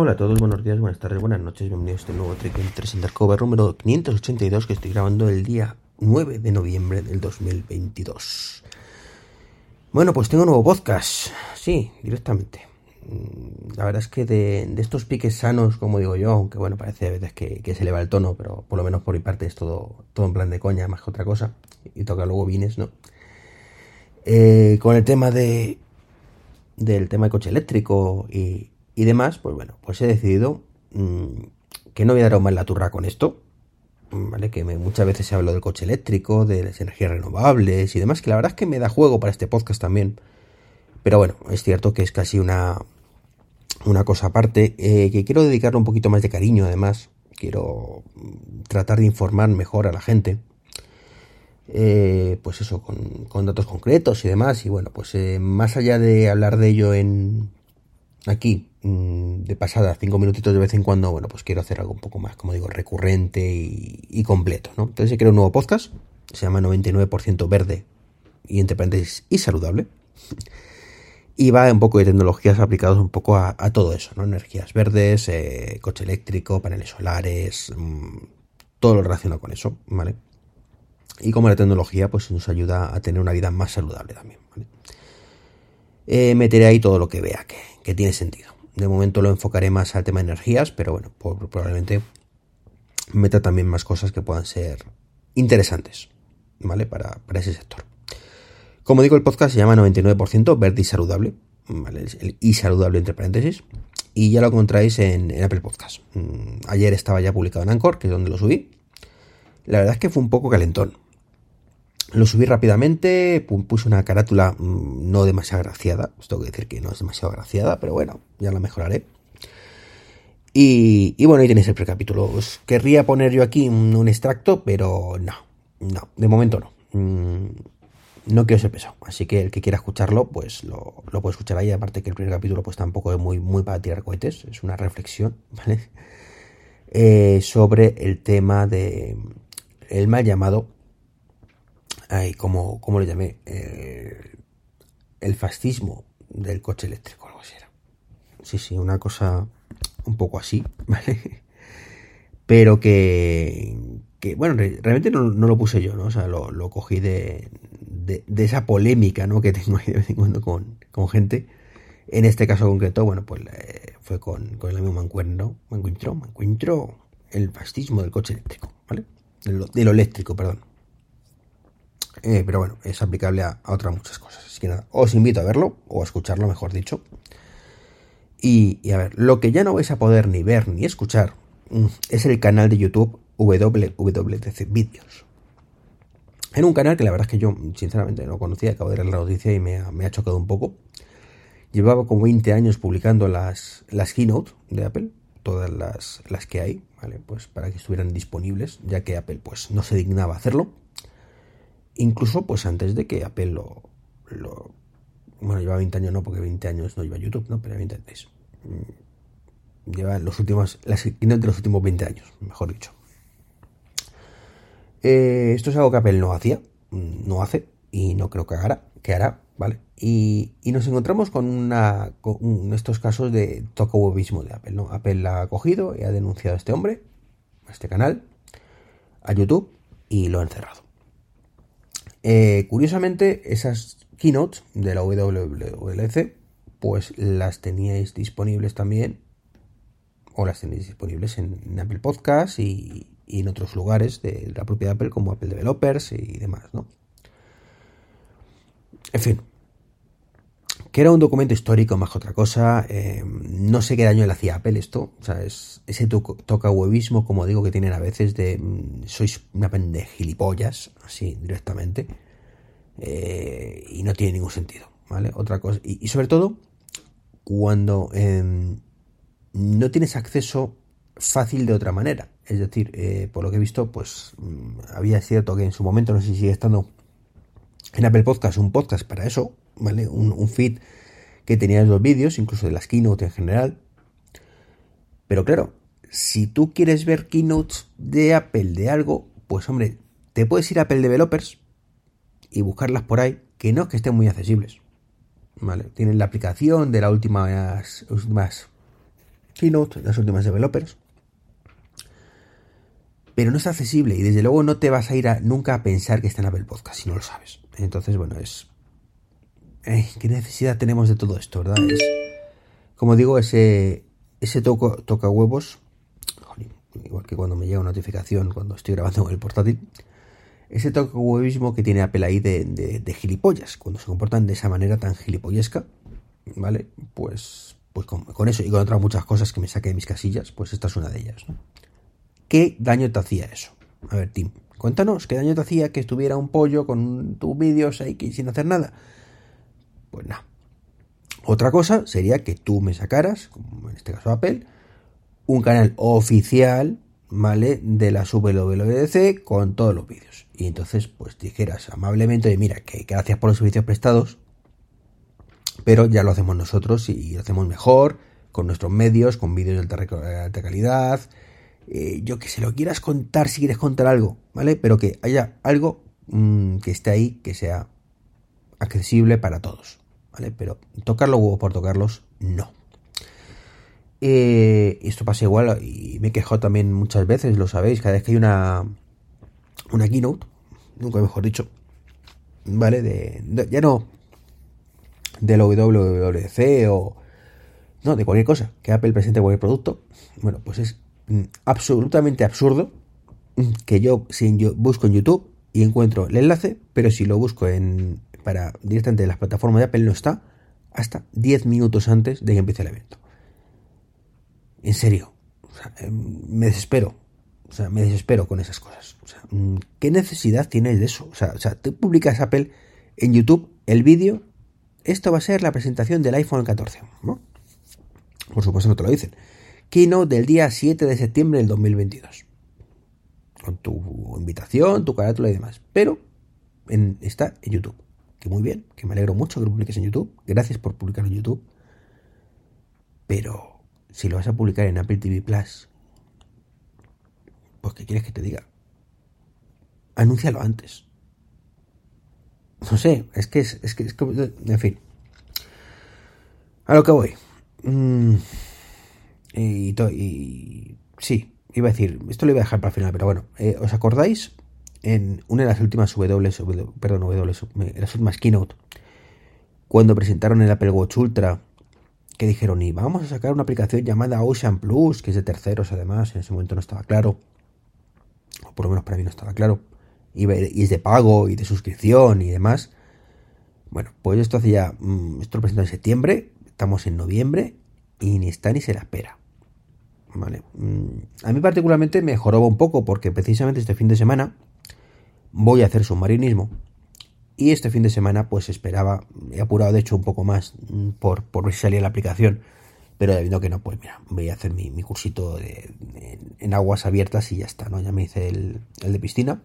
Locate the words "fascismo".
145.34-146.04, 167.50-168.00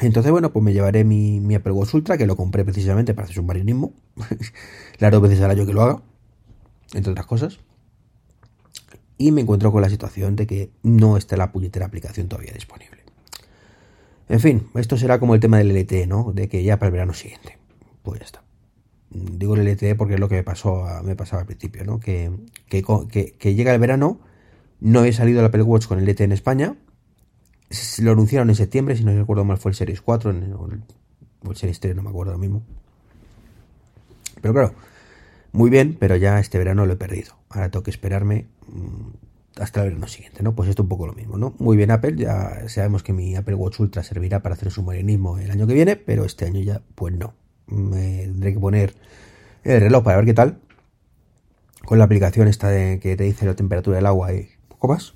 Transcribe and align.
Entonces, 0.00 0.30
bueno, 0.30 0.52
pues 0.52 0.62
me 0.62 0.74
llevaré 0.74 1.04
mi, 1.04 1.40
mi 1.40 1.54
Apple 1.54 1.72
Watch 1.72 1.94
Ultra, 1.94 2.18
que 2.18 2.26
lo 2.26 2.36
compré 2.36 2.64
precisamente 2.64 3.14
para 3.14 3.24
hacer 3.24 3.36
submarinismo. 3.36 3.94
Las 4.98 5.10
dos 5.10 5.22
veces 5.22 5.40
al 5.40 5.52
año 5.52 5.64
que 5.64 5.72
lo 5.72 5.80
haga, 5.80 6.02
entre 6.92 7.12
otras 7.12 7.26
cosas. 7.26 7.60
Y 9.16 9.32
me 9.32 9.42
encuentro 9.42 9.70
con 9.70 9.82
la 9.82 9.88
situación 9.88 10.36
de 10.36 10.46
que 10.46 10.70
no 10.82 11.16
está 11.16 11.36
la 11.36 11.52
puñetera 11.52 11.86
aplicación 11.86 12.28
todavía 12.28 12.52
disponible. 12.52 13.04
En 14.28 14.40
fin, 14.40 14.68
esto 14.74 14.96
será 14.96 15.20
como 15.20 15.34
el 15.34 15.40
tema 15.40 15.58
del 15.58 15.76
LTE, 15.76 16.06
¿no? 16.06 16.32
De 16.32 16.48
que 16.48 16.62
ya 16.64 16.78
para 16.78 16.88
el 16.88 16.92
verano 16.92 17.14
siguiente. 17.14 17.58
Pues 18.02 18.20
ya 18.20 18.26
está. 18.26 18.42
Digo 19.10 19.54
el 19.54 19.64
LTE 19.64 19.94
porque 19.94 20.14
es 20.14 20.20
lo 20.20 20.28
que 20.28 20.36
me 20.36 20.42
pasó 20.42 20.84
me 21.04 21.14
pasaba 21.14 21.42
al 21.42 21.46
principio, 21.46 21.84
¿no? 21.84 22.00
Que, 22.00 22.32
que, 22.68 23.54
llega 23.54 23.72
el 23.72 23.78
verano, 23.78 24.18
no 24.80 25.04
he 25.04 25.12
salido 25.12 25.40
el 25.40 25.46
Apple 25.46 25.62
Watch 25.62 25.86
con 25.86 25.98
el 25.98 26.04
LTE 26.04 26.24
en 26.24 26.32
España. 26.32 26.76
Lo 28.00 28.12
anunciaron 28.12 28.48
en 28.48 28.56
septiembre, 28.56 28.96
si 28.96 29.04
no 29.04 29.14
recuerdo 29.16 29.44
mal 29.44 29.58
fue 29.58 29.70
el 29.70 29.76
Series 29.76 30.00
4 30.00 30.30
o 30.30 30.68
el, 30.68 31.56
Series 31.56 31.78
3, 31.80 31.94
no 31.94 32.02
me 32.02 32.10
acuerdo 32.10 32.32
ahora 32.32 32.40
mismo. 32.40 32.62
Pero 34.40 34.52
claro, 34.52 34.74
muy 35.52 35.70
bien, 35.70 35.96
pero 35.98 36.16
ya 36.16 36.40
este 36.40 36.58
verano 36.58 36.86
lo 36.86 36.94
he 36.94 36.96
perdido. 36.96 37.34
Ahora 37.54 37.70
tengo 37.70 37.84
que 37.84 37.92
esperarme 37.92 38.48
mm, 38.66 39.60
hasta 39.60 39.82
el 39.82 39.90
verano 39.90 40.08
siguiente, 40.08 40.42
¿no? 40.42 40.56
Pues 40.56 40.68
esto 40.68 40.82
un 40.82 40.88
poco 40.88 41.06
lo 41.06 41.12
mismo, 41.12 41.38
¿no? 41.38 41.54
Muy 41.58 41.76
bien 41.76 41.92
Apple, 41.92 42.16
ya 42.16 42.68
sabemos 42.68 43.04
que 43.04 43.12
mi 43.12 43.36
Apple 43.36 43.54
Watch 43.54 43.78
Ultra 43.78 44.02
servirá 44.02 44.42
para 44.42 44.56
hacer 44.56 44.72
submarinismo 44.72 45.38
el 45.38 45.50
año 45.52 45.66
que 45.68 45.74
viene, 45.74 45.94
pero 45.94 46.24
este 46.24 46.46
año 46.46 46.60
ya, 46.60 46.82
pues 46.96 47.14
no. 47.14 47.34
Me 47.66 48.22
tendré 48.22 48.54
que 48.54 48.60
poner 48.60 48.94
el 49.62 49.80
reloj 49.80 50.02
para 50.02 50.16
ver 50.16 50.26
qué 50.26 50.34
tal. 50.34 50.58
Con 51.84 51.98
la 51.98 52.04
aplicación 52.04 52.48
esta 52.48 52.70
que 52.98 53.14
te 53.16 53.24
dice 53.24 53.46
la 53.46 53.54
temperatura 53.54 53.96
del 53.96 54.06
agua 54.06 54.32
y 54.32 54.48
poco 54.68 54.88
más. 54.88 55.14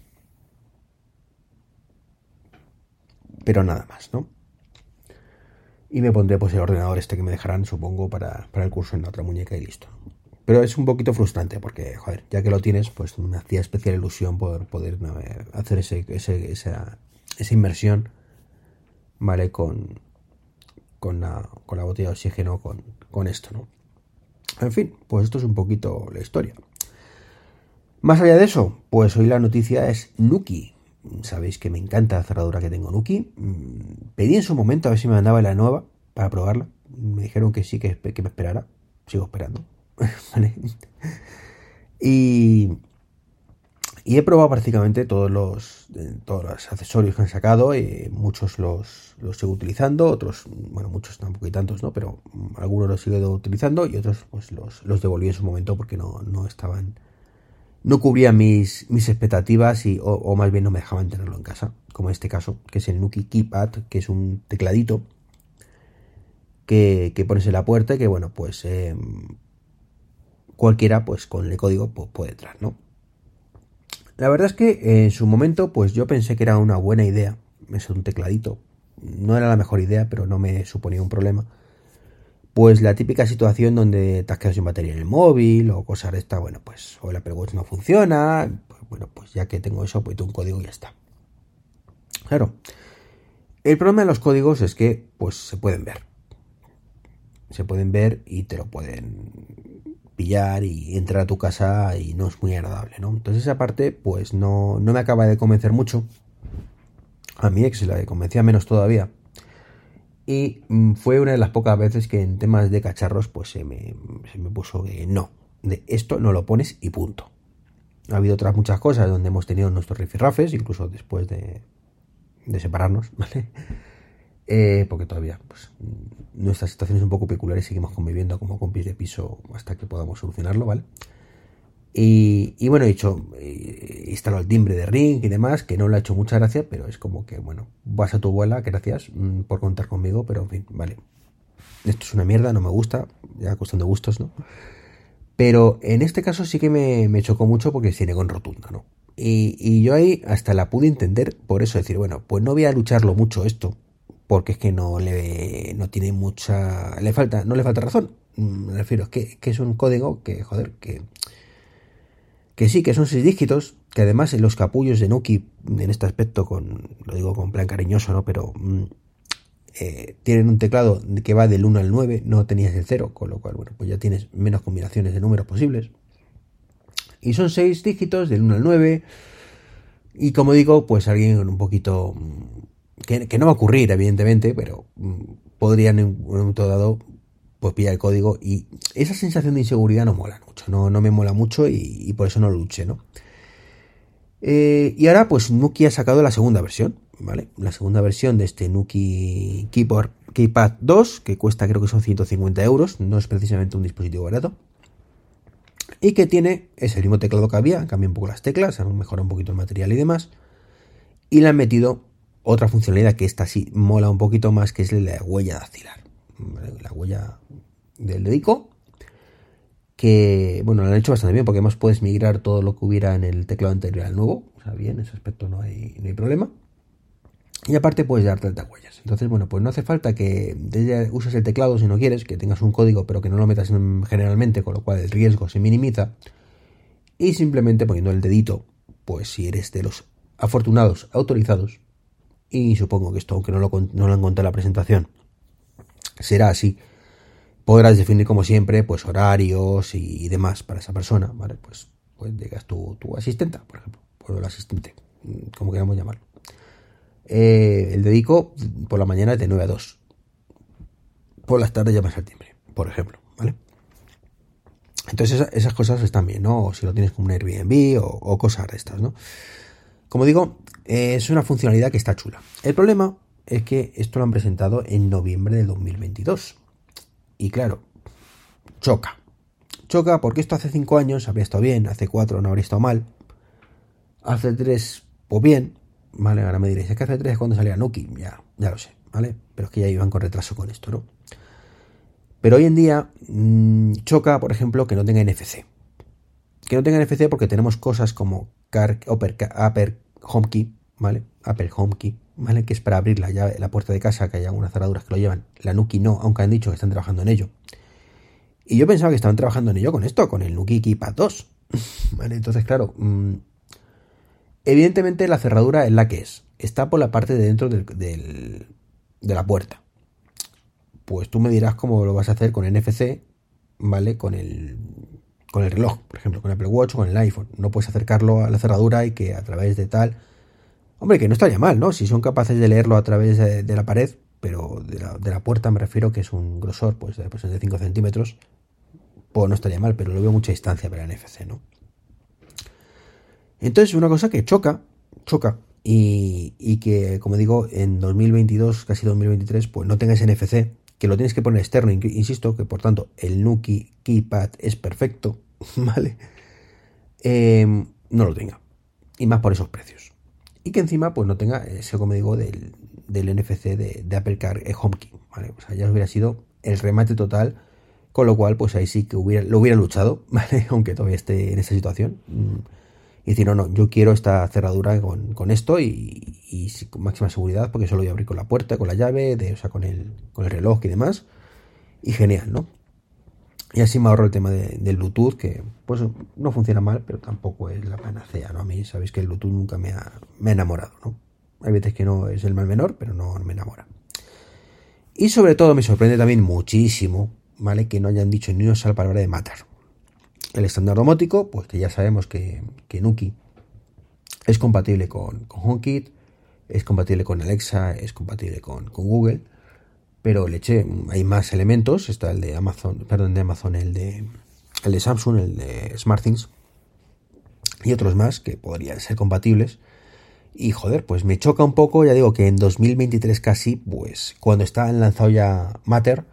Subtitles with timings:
[3.44, 4.28] Pero nada más, ¿no?
[5.90, 8.94] Y me pondré pues el ordenador este que me dejarán, supongo, para, para el curso
[8.94, 9.88] en la otra muñeca y listo.
[10.48, 13.96] Pero es un poquito frustrante porque, joder, ya que lo tienes, pues me hacía especial
[13.96, 14.96] ilusión poder, poder
[15.52, 16.96] hacer ese, esa,
[17.36, 18.08] esa inversión,
[19.18, 19.50] ¿vale?
[19.50, 20.00] Con,
[21.00, 23.68] con, la, con la botella de oxígeno, con, con esto, ¿no?
[24.64, 26.54] En fin, pues esto es un poquito la historia.
[28.00, 30.72] Más allá de eso, pues hoy la noticia es Nuki.
[31.20, 33.34] Sabéis que me encanta la cerradura que tengo Nuki.
[33.36, 36.68] Mm, pedí en su momento a ver si me mandaba la nueva para probarla.
[36.88, 38.66] Me dijeron que sí, que, que me esperara.
[39.06, 39.62] Sigo esperando.
[42.00, 42.78] Y,
[44.04, 47.74] y he probado prácticamente todos los, eh, todos los accesorios que han sacado.
[47.74, 51.92] y muchos los, los sigo utilizando, otros, bueno, muchos tampoco hay tantos, ¿no?
[51.92, 52.22] Pero
[52.56, 56.22] algunos los sigo utilizando y otros pues los, los devolví en su momento porque no,
[56.22, 56.94] no estaban
[57.84, 61.72] no cubrían mis, mis expectativas y, o, más bien no me dejaban tenerlo en casa,
[61.92, 65.02] como en este caso, que es el Nuki Keypad, que es un tecladito
[66.66, 69.36] que, que pones en la puerta y que, bueno, pues em,
[70.58, 72.74] cualquiera, pues con el código pues, puede entrar, ¿no?
[74.18, 77.38] La verdad es que en su momento, pues yo pensé que era una buena idea,
[77.72, 78.58] es un tecladito,
[79.00, 81.46] no era la mejor idea, pero no me suponía un problema
[82.58, 86.10] pues la típica situación donde te has quedado sin batería en el móvil o cosas
[86.10, 89.84] de esta, bueno, pues o el Apple no funciona, pues, bueno, pues ya que tengo
[89.84, 90.92] eso, pues un código y ya está.
[92.26, 92.54] Claro.
[93.62, 96.02] El problema de los códigos es que pues se pueden ver.
[97.50, 99.30] Se pueden ver y te lo pueden
[100.18, 103.08] pillar y entrar a tu casa y no es muy agradable, ¿no?
[103.08, 106.04] Entonces esa parte pues no, no me acaba de convencer mucho.
[107.36, 109.08] A mi ex la convencía menos todavía
[110.28, 113.64] y mm, fue una de las pocas veces que en temas de cacharros pues se
[113.64, 113.94] me,
[114.52, 115.30] puso que no,
[115.62, 117.30] de esto no lo pones y punto.
[118.12, 121.62] Ha habido otras muchas cosas donde hemos tenido nuestros rifirrafes, incluso después de,
[122.44, 123.48] de separarnos, ¿vale?
[124.50, 125.70] Eh, porque todavía pues,
[126.32, 129.86] nuestra situación es un poco peculiar y seguimos conviviendo como compis de piso hasta que
[129.86, 130.84] podamos solucionarlo, ¿vale?
[131.92, 135.96] Y, bueno, he dicho, eh, instalado el timbre de Ring y demás, que no le
[135.96, 139.40] ha hecho mucha gracia, pero es como que, bueno, vas a tu abuela, gracias mm,
[139.40, 140.96] por contar conmigo, pero en fin, vale.
[141.84, 144.30] Esto es una mierda, no me gusta, ya cuestión de gustos, ¿no?
[145.34, 148.84] Pero en este caso sí que me, chocó mucho porque tiene con rotunda, ¿no?
[149.16, 152.66] Y, y, yo ahí hasta la pude entender, por eso decir, bueno, pues no voy
[152.66, 153.76] a lucharlo mucho esto,
[154.28, 158.66] porque es que no le no tiene mucha le falta no le falta razón mm,
[158.66, 161.02] me refiero es que, que es un código que joder que
[162.58, 166.44] que sí, que son seis dígitos, que además los capullos de Nuki, en este aspecto,
[166.44, 168.24] con, lo digo con plan cariñoso, ¿no?
[168.24, 168.82] Pero mm,
[169.78, 173.30] eh, tienen un teclado que va del 1 al 9, no tenías el 0, con
[173.30, 175.90] lo cual, bueno, pues ya tienes menos combinaciones de números posibles.
[177.20, 179.02] Y son seis dígitos del 1 al 9.
[180.14, 182.16] Y como digo, pues alguien un poquito...
[183.06, 185.22] Que, no va a ocurrir, evidentemente, pero mm,
[185.58, 186.98] podrían en un momento dado
[187.60, 191.10] pues pilla el código y esa sensación de inseguridad no mola mucho, no, no me
[191.10, 192.98] mola mucho y, por eso no luché, ¿no?
[194.40, 197.48] Eh, y ahora pues Nuki ha sacado la segunda versión, ¿vale?
[197.56, 202.62] La segunda versión de este Nuki Keyboard, Keypad 2, que cuesta creo que son 150
[202.62, 204.52] euros, no es precisamente un dispositivo barato.
[206.00, 208.96] Y que tiene, es el mismo teclado que había, cambia un poco las teclas, han
[208.96, 210.30] mejorado un poquito el material y demás.
[211.28, 212.04] Y le han metido
[212.42, 216.08] otra funcionalidad que esta sí mola un poquito más, que es la huella dactilar
[216.82, 217.38] la huella
[217.98, 218.70] del dedico,
[219.96, 223.14] que, bueno, lo han hecho bastante bien, porque además puedes migrar todo lo que hubiera
[223.14, 226.06] en el teclado anterior al nuevo, o sea, bien, en ese aspecto no hay, no
[226.06, 226.50] hay problema.
[227.66, 229.00] Y aparte puedes dar 30 huellas.
[229.00, 230.56] Entonces, bueno, pues no hace falta que
[231.12, 233.68] uses el teclado si no quieres, que tengas un código, pero que no lo metas
[234.08, 236.12] generalmente, con lo cual el riesgo se minimiza.
[237.18, 238.64] Y simplemente poniendo el dedito,
[239.04, 240.04] pues si eres de los
[240.38, 241.80] afortunados autorizados,
[242.50, 245.08] y supongo que esto, aunque no lo, no lo encontré en la presentación,
[246.18, 246.78] será así.
[247.64, 251.54] Podrás definir como siempre, pues horarios y demás para esa persona, ¿vale?
[251.54, 254.94] Pues, pues digas tu, tu asistenta, por ejemplo, por el asistente,
[255.56, 256.28] como queramos llamarlo.
[257.28, 258.54] Eh, el dedico
[258.88, 259.98] por la mañana de 9 a 2.
[261.44, 263.54] Por las tardes llamas al timbre, por ejemplo, ¿vale?
[265.10, 266.64] Entonces esas, cosas están bien, ¿no?
[266.64, 269.14] O si lo tienes como un Airbnb o, cosas de estas, ¿no?
[270.08, 272.40] Como digo, es una funcionalidad que está chula.
[272.62, 276.56] El problema es que esto lo han presentado en noviembre del 2022.
[277.38, 277.82] Y claro,
[278.80, 279.18] choca.
[279.88, 283.06] Choca porque esto hace 5 años habría estado bien, hace 4 no habría estado mal,
[284.22, 285.78] hace 3 pues bien,
[286.12, 286.42] ¿vale?
[286.42, 288.90] Ahora me diréis, es que hace 3 es cuando salía Nuki, ya, ya lo sé,
[289.12, 289.34] ¿vale?
[289.54, 291.04] Pero es que ya iban con retraso con esto, ¿no?
[292.40, 295.64] Pero hoy en día mmm, choca, por ejemplo, que no tenga NFC.
[296.68, 301.22] Que no tenga NFC porque tenemos cosas como Car, Upper HomeKey, ¿vale?
[301.42, 302.64] Apple HomeKey, ¿vale?
[302.64, 305.10] Que es para abrir la, llave, la puerta de casa, que hay algunas cerraduras que
[305.10, 305.44] lo llevan.
[305.60, 307.48] La Nuki no, aunque han dicho que están trabajando en ello.
[308.66, 311.46] Y yo pensaba que estaban trabajando en ello con esto, con el Nuki Keepad 2.
[312.12, 312.36] ¿Vale?
[312.36, 313.34] Entonces, claro, mmm,
[314.64, 316.44] evidentemente la cerradura es la que es.
[316.58, 318.66] Está por la parte de dentro de
[319.22, 319.82] la puerta.
[321.04, 323.22] Pues tú me dirás cómo lo vas a hacer con NFC,
[323.78, 324.18] ¿vale?
[324.18, 324.76] Con el,
[325.50, 327.48] con el reloj, por ejemplo, con Apple Watch o con el iPhone.
[327.56, 330.16] No puedes acercarlo a la cerradura y que a través de tal
[331.00, 331.92] Hombre, que no estaría mal, ¿no?
[331.92, 335.78] Si son capaces de leerlo a través de, la pared, pero de la, puerta me
[335.78, 338.36] refiero que es un grosor pues, de, pues, de 5 centímetros,
[339.32, 341.60] pues no estaría mal, pero lo veo mucha distancia para el NFC, ¿no?
[343.60, 344.82] Entonces, una cosa que choca,
[345.24, 351.08] choca, y, y, que, como digo, en 2022, casi 2023, pues no tengas NFC, que
[351.08, 355.38] lo tienes que poner externo, insisto, que por tanto el Nuki Keypad es perfecto,
[355.76, 356.16] ¿vale?
[357.22, 358.60] Em, no lo tenga.
[359.18, 360.12] Y más por esos precios.
[360.64, 362.74] Y que encima, pues no tenga ese, como digo, del,
[363.06, 365.54] del NFC de, Apple Car HomeKey, ¿vale?
[365.56, 367.56] O sea, ya hubiera sido el remate total,
[368.12, 370.66] con lo cual, pues ahí sí que hubiera, lo hubiera luchado, ¿vale?
[370.70, 372.20] Aunque todavía esté en esa situación.
[372.26, 372.56] Mm,
[373.28, 377.86] y decir, no, no, yo quiero esta cerradura con, esto y, con máxima seguridad, porque
[377.86, 380.14] solo voy a abrir con la puerta, con la llave, de, o sea, con el,
[380.32, 381.26] con el reloj y demás.
[382.02, 382.66] Y genial, ¿no?
[383.74, 386.00] Y así me ahorro el tema del Bluetooth, que pues
[386.36, 388.60] no funciona mal, pero tampoco es la panacea, ¿no?
[388.60, 391.14] A mí sabéis que el Bluetooth nunca me ha, me ha enamorado, ¿no?
[391.60, 393.86] Hay veces que no es el mal menor, pero no me enamora.
[395.14, 397.88] Y sobre todo me sorprende también muchísimo, ¿vale?
[397.88, 399.67] Que no hayan dicho ni una sola palabra de matar.
[400.54, 403.34] El estándar domótico, pues que ya sabemos que, que Nuki
[404.46, 406.10] es compatible con, con HomeKit,
[406.68, 409.42] es compatible con Alexa, es compatible con, con Google,
[410.22, 414.24] pero le eché, hay más elementos, está el de Amazon, perdón, de Amazon, el de,
[414.84, 416.48] el de Samsung, el de SmartThings
[417.84, 419.78] y otros más que podrían ser compatibles.
[420.54, 424.64] Y joder, pues me choca un poco, ya digo que en 2023 casi, pues cuando
[424.64, 426.24] está lanzado ya Matter,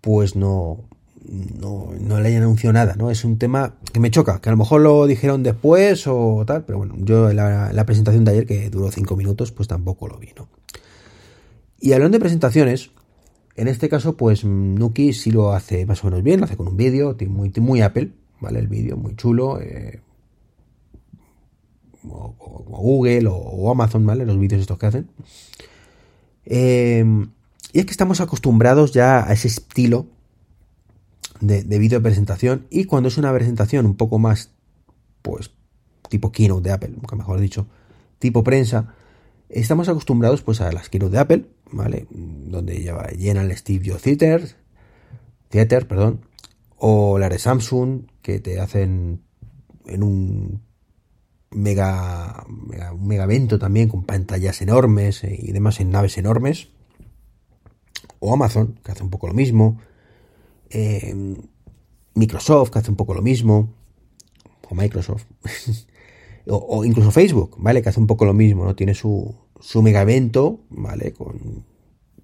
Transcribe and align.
pues 0.00 0.36
no, 0.36 0.84
no, 1.28 1.90
no, 2.00 2.20
le 2.20 2.28
hayan 2.28 2.42
anunciado 2.42 2.72
nada, 2.72 2.94
¿no? 2.96 3.10
Es 3.10 3.24
un 3.24 3.38
tema 3.38 3.74
que 3.92 4.00
me 4.00 4.10
choca, 4.10 4.40
que 4.40 4.48
a 4.48 4.52
lo 4.52 4.58
mejor 4.58 4.80
lo 4.80 5.06
dijeron 5.06 5.42
después 5.42 6.06
o 6.06 6.44
tal, 6.46 6.64
pero 6.64 6.78
bueno, 6.78 6.94
yo 6.98 7.32
la, 7.32 7.72
la 7.72 7.86
presentación 7.86 8.24
de 8.24 8.32
ayer, 8.32 8.46
que 8.46 8.70
duró 8.70 8.90
5 8.90 9.16
minutos, 9.16 9.52
pues 9.52 9.68
tampoco 9.68 10.08
lo 10.08 10.18
vi, 10.18 10.28
¿no? 10.36 10.48
Y 11.80 11.92
hablando 11.92 12.16
de 12.16 12.20
presentaciones, 12.20 12.90
en 13.56 13.68
este 13.68 13.88
caso, 13.88 14.16
pues 14.16 14.44
Nuki 14.44 15.12
sí 15.12 15.30
lo 15.30 15.52
hace 15.52 15.86
más 15.86 16.02
o 16.04 16.08
menos 16.08 16.22
bien, 16.22 16.40
lo 16.40 16.46
hace 16.46 16.56
con 16.56 16.68
un 16.68 16.76
vídeo, 16.76 17.16
muy, 17.28 17.52
muy 17.58 17.80
Apple, 17.80 18.10
¿vale? 18.40 18.58
El 18.58 18.68
vídeo, 18.68 18.96
muy 18.96 19.16
chulo, 19.16 19.60
eh, 19.60 20.00
o, 22.08 22.34
Google 22.66 23.26
o, 23.30 23.70
Amazon, 23.70 24.04
¿vale? 24.04 24.26
Los 24.26 24.38
vídeos 24.38 24.60
estos 24.60 24.78
que 24.78 24.86
hacen. 24.86 25.08
Em, 26.44 27.30
y 27.72 27.80
es 27.80 27.86
que 27.86 27.90
estamos 27.90 28.20
acostumbrados 28.20 28.92
ya 28.92 29.28
a 29.28 29.32
ese 29.32 29.48
estilo 29.48 30.06
de, 31.40 31.62
de 31.62 31.78
vídeo 31.78 31.98
de 31.98 32.02
presentación 32.04 32.66
y 32.70 32.84
cuando 32.84 33.08
es 33.08 33.18
una 33.18 33.32
presentación 33.32 33.86
un 33.86 33.96
poco 33.96 34.18
más, 34.18 34.50
pues, 35.22 35.50
tipo 36.08 36.32
keynote 36.32 36.68
de 36.68 36.74
Apple, 36.74 36.94
mejor 37.16 37.40
dicho, 37.40 37.66
tipo 38.18 38.44
prensa, 38.44 38.94
estamos 39.48 39.88
acostumbrados 39.88 40.42
pues 40.42 40.60
a 40.60 40.72
las 40.72 40.88
keynote 40.88 41.12
de 41.12 41.18
Apple, 41.18 41.46
¿vale? 41.70 42.06
Donde 42.10 42.82
ya 42.82 43.08
llenan 43.08 43.50
el 43.50 43.56
Steve 43.56 43.90
Jobs 43.90 44.02
Theater, 44.02 44.56
Theater, 45.48 45.88
perdón, 45.88 46.20
o 46.76 47.18
la 47.18 47.28
de 47.28 47.38
Samsung, 47.38 48.02
que 48.22 48.40
te 48.40 48.60
hacen 48.60 49.22
en 49.86 50.02
un 50.02 50.62
mega, 51.50 52.44
un 52.46 53.06
mega 53.06 53.24
evento 53.24 53.58
también 53.58 53.88
con 53.88 54.04
pantallas 54.04 54.60
enormes 54.62 55.24
eh, 55.24 55.36
y 55.40 55.52
demás 55.52 55.80
en 55.80 55.90
naves 55.90 56.18
enormes. 56.18 56.68
O 58.18 58.32
Amazon, 58.32 58.78
que 58.84 58.92
hace 58.92 59.02
un 59.02 59.10
poco 59.10 59.26
lo 59.26 59.34
mismo. 59.34 59.78
Em, 60.70 61.36
Microsoft, 62.14 62.70
que 62.70 62.78
hace 62.78 62.90
un 62.90 62.96
poco 62.96 63.14
lo 63.14 63.22
mismo. 63.22 63.72
O 64.68 64.74
Microsoft. 64.74 65.24
o, 66.46 66.84
incluso 66.84 67.10
Facebook, 67.10 67.56
¿vale? 67.58 67.82
Que 67.82 67.88
hace 67.88 68.00
un 68.00 68.06
poco 68.06 68.24
lo 68.24 68.34
mismo, 68.34 68.64
¿no? 68.64 68.74
Tiene 68.74 68.94
su, 68.94 69.34
su 69.60 69.82
mega 69.82 70.02
evento, 70.02 70.60
¿vale? 70.70 71.12
Con, 71.12 71.64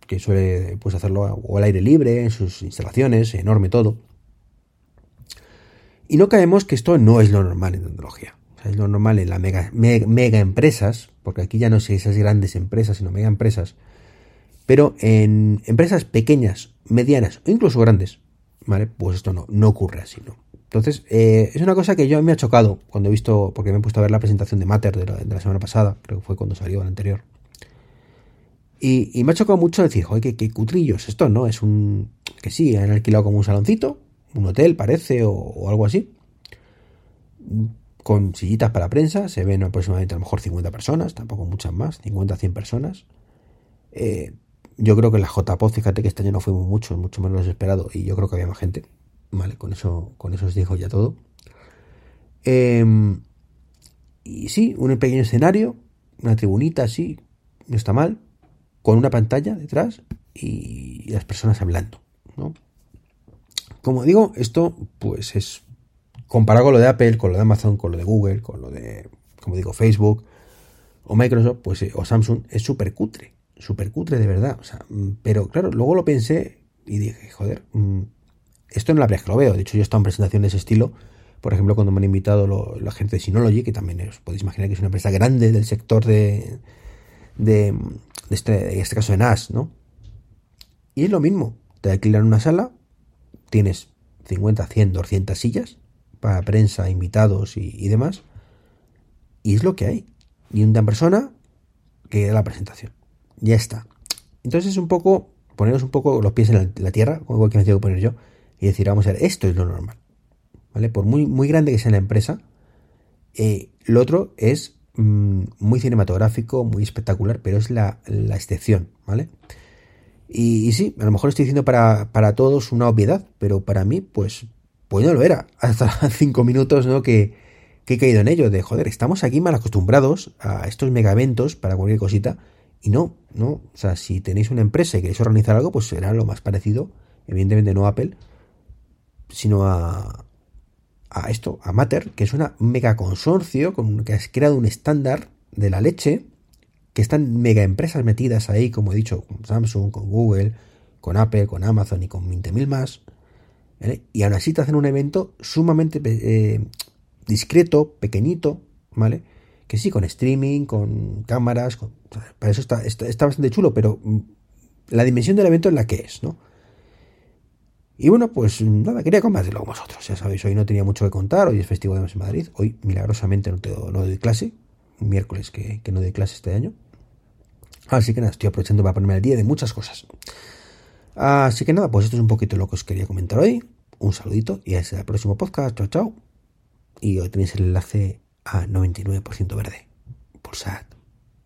que 0.06 0.18
suele 0.18 0.76
pues, 0.78 0.94
hacerlo 0.94 1.22
o 1.22 1.58
al 1.58 1.64
aire 1.64 1.80
libre, 1.80 2.22
en 2.22 2.30
sus 2.30 2.62
instalaciones, 2.62 3.34
enorme 3.34 3.68
todo. 3.68 3.96
Y 6.08 6.16
no 6.16 6.28
caemos 6.28 6.64
que 6.64 6.74
esto 6.74 6.98
no 6.98 7.20
es 7.20 7.30
lo 7.30 7.42
normal 7.42 7.74
en 7.74 7.84
tecnología 7.84 8.36
es 8.64 8.76
lo 8.76 8.88
normal 8.88 9.18
en 9.18 9.30
las 9.30 9.40
mega, 9.40 9.70
mega, 9.72 10.38
empresas, 10.38 11.10
porque 11.22 11.42
aquí 11.42 11.58
ya 11.58 11.70
no 11.70 11.80
sé 11.80 11.94
esas 11.94 12.16
grandes 12.16 12.56
empresas, 12.56 12.98
sino 12.98 13.10
mega 13.10 13.28
empresas, 13.28 13.74
pero 14.66 14.94
en 15.00 15.62
empresas 15.66 16.04
pequeñas, 16.04 16.74
medianas 16.88 17.40
o 17.46 17.50
incluso 17.50 17.80
grandes, 17.80 18.20
¿vale? 18.66 18.86
Pues 18.86 19.16
esto 19.16 19.32
no, 19.32 19.46
no 19.48 19.68
ocurre 19.68 20.00
así, 20.00 20.20
¿no? 20.26 20.36
Entonces, 20.64 21.04
eh, 21.10 21.50
es 21.54 21.60
una 21.60 21.74
cosa 21.74 21.96
que 21.96 22.08
yo 22.08 22.22
me 22.22 22.32
ha 22.32 22.36
chocado 22.36 22.78
cuando 22.88 23.08
he 23.08 23.12
visto, 23.12 23.52
porque 23.54 23.72
me 23.72 23.78
he 23.78 23.80
puesto 23.80 24.00
a 24.00 24.02
ver 24.02 24.10
la 24.10 24.18
presentación 24.18 24.58
de 24.58 24.66
Matter 24.66 24.96
de 24.96 25.26
la, 25.26 25.40
semana 25.40 25.60
pasada, 25.60 25.98
creo 26.02 26.20
que 26.20 26.24
fue 26.24 26.36
cuando 26.36 26.54
salió 26.54 26.80
la 26.80 26.88
anterior. 26.88 27.22
Y, 28.80 29.22
me 29.22 29.32
ha 29.32 29.34
chocado 29.34 29.58
mucho 29.58 29.82
decir, 29.82 30.02
joder, 30.02 30.34
qué, 30.34 30.50
cutrillos, 30.50 31.08
esto 31.08 31.28
no, 31.28 31.46
es 31.46 31.62
un... 31.62 32.10
que 32.42 32.50
sí, 32.50 32.74
han 32.74 32.90
alquilado 32.90 33.24
como 33.24 33.36
un 33.36 33.44
saloncito, 33.44 33.98
un 34.34 34.46
hotel 34.46 34.74
parece, 34.74 35.22
o 35.24 35.68
algo 35.68 35.86
así 35.86 36.10
con 38.02 38.34
sillitas 38.34 38.70
para 38.70 38.90
prensa, 38.90 39.28
se 39.28 39.44
ven 39.44 39.62
aproximadamente 39.62 40.14
a 40.14 40.16
lo 40.16 40.20
mejor 40.20 40.40
50 40.40 40.70
personas, 40.70 41.14
tampoco 41.14 41.44
muchas 41.44 41.72
más, 41.72 41.98
50 41.98 42.36
100 42.36 42.52
personas. 42.52 43.06
Eh, 43.92 44.32
yo 44.76 44.96
creo 44.96 45.10
que 45.10 45.18
la 45.18 45.28
JPOD, 45.28 45.72
fíjate 45.72 46.02
que 46.02 46.08
este 46.08 46.22
año 46.22 46.32
no 46.32 46.40
fuimos 46.40 46.66
mucho, 46.66 46.96
mucho 46.96 47.20
menos 47.20 47.44
lo 47.44 47.50
esperado, 47.50 47.88
y 47.92 48.04
yo 48.04 48.16
creo 48.16 48.28
que 48.28 48.36
había 48.36 48.46
más 48.46 48.58
gente. 48.58 48.84
Vale, 49.30 49.56
con 49.56 49.72
eso, 49.72 50.12
con 50.18 50.34
eso 50.34 50.46
os 50.46 50.54
digo 50.54 50.76
ya 50.76 50.88
todo. 50.88 51.16
Em, 52.44 53.22
y 54.24 54.48
sí, 54.48 54.74
un 54.76 54.96
pequeño 54.98 55.22
escenario, 55.22 55.76
una 56.22 56.36
tribunita 56.36 56.84
así, 56.84 57.18
no 57.66 57.76
está 57.76 57.92
mal, 57.92 58.18
con 58.82 58.98
una 58.98 59.10
pantalla 59.10 59.54
detrás 59.54 60.02
y 60.34 61.10
las 61.10 61.24
personas 61.24 61.60
hablando, 61.62 62.00
¿no? 62.36 62.54
Como 63.82 64.04
digo, 64.04 64.32
esto 64.36 64.76
pues 64.98 65.34
es 65.34 65.62
comparado 66.28 66.66
con 66.66 66.74
lo 66.74 66.80
de 66.80 66.88
Apple, 66.88 67.18
con 67.18 67.32
lo 67.32 67.36
de 67.36 67.42
Amazon, 67.42 67.76
con 67.76 67.92
lo 67.92 67.98
de 67.98 68.04
Google, 68.04 68.42
con 68.42 68.60
lo 68.60 68.70
de, 68.70 69.08
como 69.40 69.56
digo, 69.56 69.72
Facebook 69.72 70.24
o 71.04 71.16
Microsoft, 71.16 71.58
pues, 71.62 71.82
eh, 71.82 71.92
o 71.94 72.04
Samsung, 72.04 72.44
es 72.48 72.62
súper 72.62 72.94
cutre, 72.94 73.31
súper 73.62 73.90
cutre 73.92 74.18
de 74.18 74.26
verdad. 74.26 74.58
O 74.60 74.64
sea, 74.64 74.84
mm, 74.88 75.10
pero 75.22 75.48
claro, 75.48 75.70
luego 75.70 75.94
lo 75.94 76.04
pensé 76.04 76.58
y 76.86 76.98
dije, 76.98 77.30
joder, 77.30 77.62
mm, 77.72 78.02
esto 78.70 78.94
no 78.94 79.00
la 79.00 79.06
que 79.06 79.20
lo 79.26 79.36
veo. 79.36 79.52
De 79.54 79.62
hecho, 79.62 79.74
yo 79.74 79.80
he 79.80 79.82
estado 79.82 80.00
en 80.00 80.04
presentaciones 80.04 80.42
de 80.42 80.48
ese 80.48 80.56
estilo. 80.58 80.92
Por 81.40 81.52
ejemplo, 81.52 81.74
cuando 81.74 81.92
me 81.92 81.98
han 81.98 82.04
invitado 82.04 82.78
la 82.80 82.92
gente 82.92 83.16
de 83.16 83.20
Synology, 83.20 83.62
que 83.62 83.72
también 83.72 84.08
os 84.08 84.20
podéis 84.20 84.42
imaginar 84.42 84.68
que 84.68 84.74
es 84.74 84.80
una 84.80 84.86
empresa 84.86 85.10
grande 85.10 85.52
del 85.52 85.64
sector 85.64 86.04
de, 86.04 86.58
este, 88.30 88.74
en 88.74 88.80
este 88.80 88.94
caso 88.94 89.12
de 89.12 89.18
NAS, 89.18 89.50
¿no? 89.50 89.70
Y 90.94 91.04
es 91.04 91.10
lo 91.10 91.20
mismo. 91.20 91.56
Te 91.80 91.90
alquilan 91.90 92.24
una 92.24 92.38
sala, 92.38 92.70
tienes 93.50 93.88
50, 94.26 94.66
100, 94.66 94.92
200 94.92 95.38
sillas, 95.38 95.78
para 96.20 96.40
prensa, 96.42 96.88
invitados 96.88 97.56
y, 97.56 97.88
demás. 97.88 98.22
Y 99.42 99.56
es 99.56 99.64
lo 99.64 99.74
que 99.74 99.86
hay. 99.86 100.06
Y 100.52 100.62
una 100.62 100.84
persona 100.84 101.32
que 102.08 102.28
da 102.28 102.34
la 102.34 102.44
presentación. 102.44 102.92
Ya 103.42 103.54
está. 103.54 103.86
Entonces 104.42 104.70
es 104.70 104.76
un 104.78 104.88
poco, 104.88 105.28
poneros 105.54 105.82
un 105.82 105.90
poco 105.90 106.22
los 106.22 106.32
pies 106.32 106.48
en 106.48 106.72
la, 106.74 106.90
tierra, 106.90 107.20
como 107.26 107.50
que 107.50 107.58
me 107.58 107.64
tengo 107.64 107.78
que 107.78 107.82
poner 107.82 108.00
yo, 108.00 108.14
y 108.58 108.66
decir, 108.66 108.88
vamos 108.88 109.06
a 109.06 109.12
ver, 109.12 109.22
esto 109.22 109.46
es 109.46 109.54
lo 109.54 109.66
normal. 109.66 109.98
¿Vale? 110.72 110.88
Por 110.88 111.04
muy, 111.04 111.26
muy 111.26 111.46
grande 111.46 111.72
que 111.72 111.78
sea 111.78 111.90
la 111.90 111.98
empresa, 111.98 112.40
eh, 113.34 113.68
lo 113.84 114.00
otro 114.00 114.32
es 114.38 114.76
mm, 114.94 115.42
muy 115.58 115.78
cinematográfico, 115.78 116.64
muy 116.64 116.82
espectacular, 116.82 117.40
pero 117.42 117.58
es 117.58 117.70
la, 117.70 117.98
excepción, 118.06 118.88
¿vale? 119.06 119.28
Y, 120.26 120.66
y, 120.66 120.72
sí, 120.72 120.96
a 120.98 121.04
lo 121.04 121.12
mejor 121.12 121.28
estoy 121.28 121.44
diciendo 121.44 121.64
para, 121.64 122.10
para 122.10 122.34
todos 122.34 122.72
una 122.72 122.88
obviedad, 122.88 123.26
pero 123.38 123.60
para 123.60 123.84
mí, 123.84 124.00
pues 124.00 124.46
pues 124.92 125.06
no 125.06 125.14
lo 125.14 125.22
era. 125.22 125.46
Hasta 125.58 125.88
cinco 126.10 126.44
minutos, 126.44 126.86
¿no? 126.86 127.02
Que, 127.02 127.32
he 127.86 127.98
caído 127.98 128.20
en 128.20 128.28
ello. 128.28 128.50
De 128.50 128.60
joder, 128.60 128.88
estamos 128.88 129.24
aquí 129.24 129.40
mal 129.40 129.54
acostumbrados 129.54 130.32
a 130.38 130.68
estos 130.68 130.90
mega 130.90 131.12
eventos 131.12 131.56
para 131.56 131.76
cualquier 131.76 131.98
cosita. 131.98 132.36
Y 132.82 132.90
no, 132.90 133.16
no. 133.34 133.48
O 133.48 133.70
sea, 133.74 133.96
si 133.96 134.20
tenéis 134.20 134.50
una 134.50 134.60
empresa 134.60 134.98
y 134.98 135.00
queréis 135.00 135.20
organizar 135.20 135.56
algo, 135.56 135.72
pues 135.72 135.86
será 135.86 136.12
lo 136.12 136.26
más 136.26 136.40
parecido. 136.40 136.90
Evidentemente 137.26 137.72
no 137.72 137.86
a 137.86 137.90
Apple, 137.90 138.16
sino 139.28 139.64
a, 139.64 140.24
a 141.08 141.30
esto, 141.30 141.60
a 141.62 141.72
Mater, 141.72 142.10
que 142.10 142.24
es 142.24 142.32
una 142.32 142.54
mega 142.58 142.96
consorcio 142.96 143.72
con, 143.72 144.04
que 144.04 144.14
has 144.14 144.28
creado 144.28 144.56
un 144.56 144.64
estándar 144.64 145.28
de 145.52 145.70
la 145.70 145.80
leche, 145.80 146.26
que 146.92 147.02
están 147.02 147.40
mega 147.40 147.62
empresas 147.62 148.04
metidas 148.04 148.50
ahí, 148.50 148.70
como 148.70 148.92
he 148.92 148.96
dicho, 148.96 149.22
con 149.22 149.44
Samsung, 149.44 149.90
con 149.90 150.10
Google, 150.10 150.54
con 151.00 151.16
Apple, 151.16 151.46
con 151.46 151.64
Amazon 151.64 152.02
y 152.02 152.08
con 152.08 152.30
20.000 152.30 152.66
más. 152.66 153.00
Y 154.12 154.22
aún 154.22 154.34
así 154.34 154.52
te 154.52 154.60
hacen 154.60 154.74
un 154.74 154.86
evento 154.86 155.34
sumamente 155.40 156.00
eh, 156.04 156.64
discreto, 157.26 157.96
pequeñito, 157.98 158.60
¿vale? 158.94 159.22
Que 159.72 159.78
sí, 159.78 159.88
con 159.88 160.04
streaming, 160.04 160.66
con 160.66 161.22
cámaras, 161.22 161.78
para 162.38 162.52
eso 162.52 162.60
está, 162.60 162.84
está, 162.84 163.24
bastante 163.24 163.48
chulo, 163.48 163.72
pero 163.72 163.98
mm, 164.04 164.18
la 164.90 165.02
dimensión 165.02 165.34
del 165.34 165.46
evento 165.46 165.70
es 165.70 165.74
la 165.74 165.86
que 165.86 165.94
es, 165.94 166.22
¿no? 166.22 166.36
Y 167.96 168.10
bueno, 168.10 168.30
pues 168.30 168.60
nada, 168.60 169.02
quería 169.02 169.22
compartirlo 169.22 169.60
con 169.60 169.68
vosotros. 169.68 170.06
Ya 170.06 170.14
sabéis, 170.14 170.44
hoy 170.44 170.54
no 170.54 170.66
tenía 170.66 170.84
mucho 170.84 171.06
que 171.06 171.10
contar, 171.10 171.48
hoy 171.48 171.58
es 171.58 171.66
festivo 171.66 171.94
de 171.94 172.06
en 172.06 172.18
Madrid, 172.18 172.48
hoy 172.52 172.76
milagrosamente 172.82 173.50
no, 173.50 173.60
tengo, 173.60 173.90
no 173.90 174.00
doy 174.00 174.18
clase, 174.18 174.52
miércoles 174.98 175.50
que, 175.50 175.80
que 175.82 175.90
no 175.90 176.02
doy 176.02 176.12
clase 176.12 176.34
este 176.34 176.52
año. 176.52 176.74
Así 177.88 178.12
que 178.12 178.20
nada, 178.20 178.32
estoy 178.32 178.48
aprovechando 178.48 178.82
para 178.82 178.92
ponerme 178.92 179.14
al 179.14 179.22
día 179.22 179.36
de 179.36 179.44
muchas 179.44 179.72
cosas. 179.72 180.06
Así 181.14 181.64
que 181.64 181.72
nada, 181.72 181.90
pues 181.90 182.04
esto 182.04 182.18
es 182.18 182.20
un 182.20 182.28
poquito 182.28 182.58
lo 182.58 182.68
que 182.68 182.74
os 182.74 182.84
quería 182.84 183.06
comentar 183.06 183.38
hoy. 183.38 183.64
Un 183.98 184.12
saludito 184.12 184.60
y 184.66 184.74
hasta 184.74 184.98
el 184.98 185.06
próximo 185.06 185.38
podcast. 185.38 185.78
Chao, 185.78 185.86
chao. 185.86 186.14
Y 187.00 187.20
hoy 187.20 187.30
tenéis 187.30 187.54
el 187.54 187.62
enlace 187.62 188.21
a 188.44 188.66
99% 188.66 189.54
verde. 189.54 189.86
Pulsad. 190.42 190.91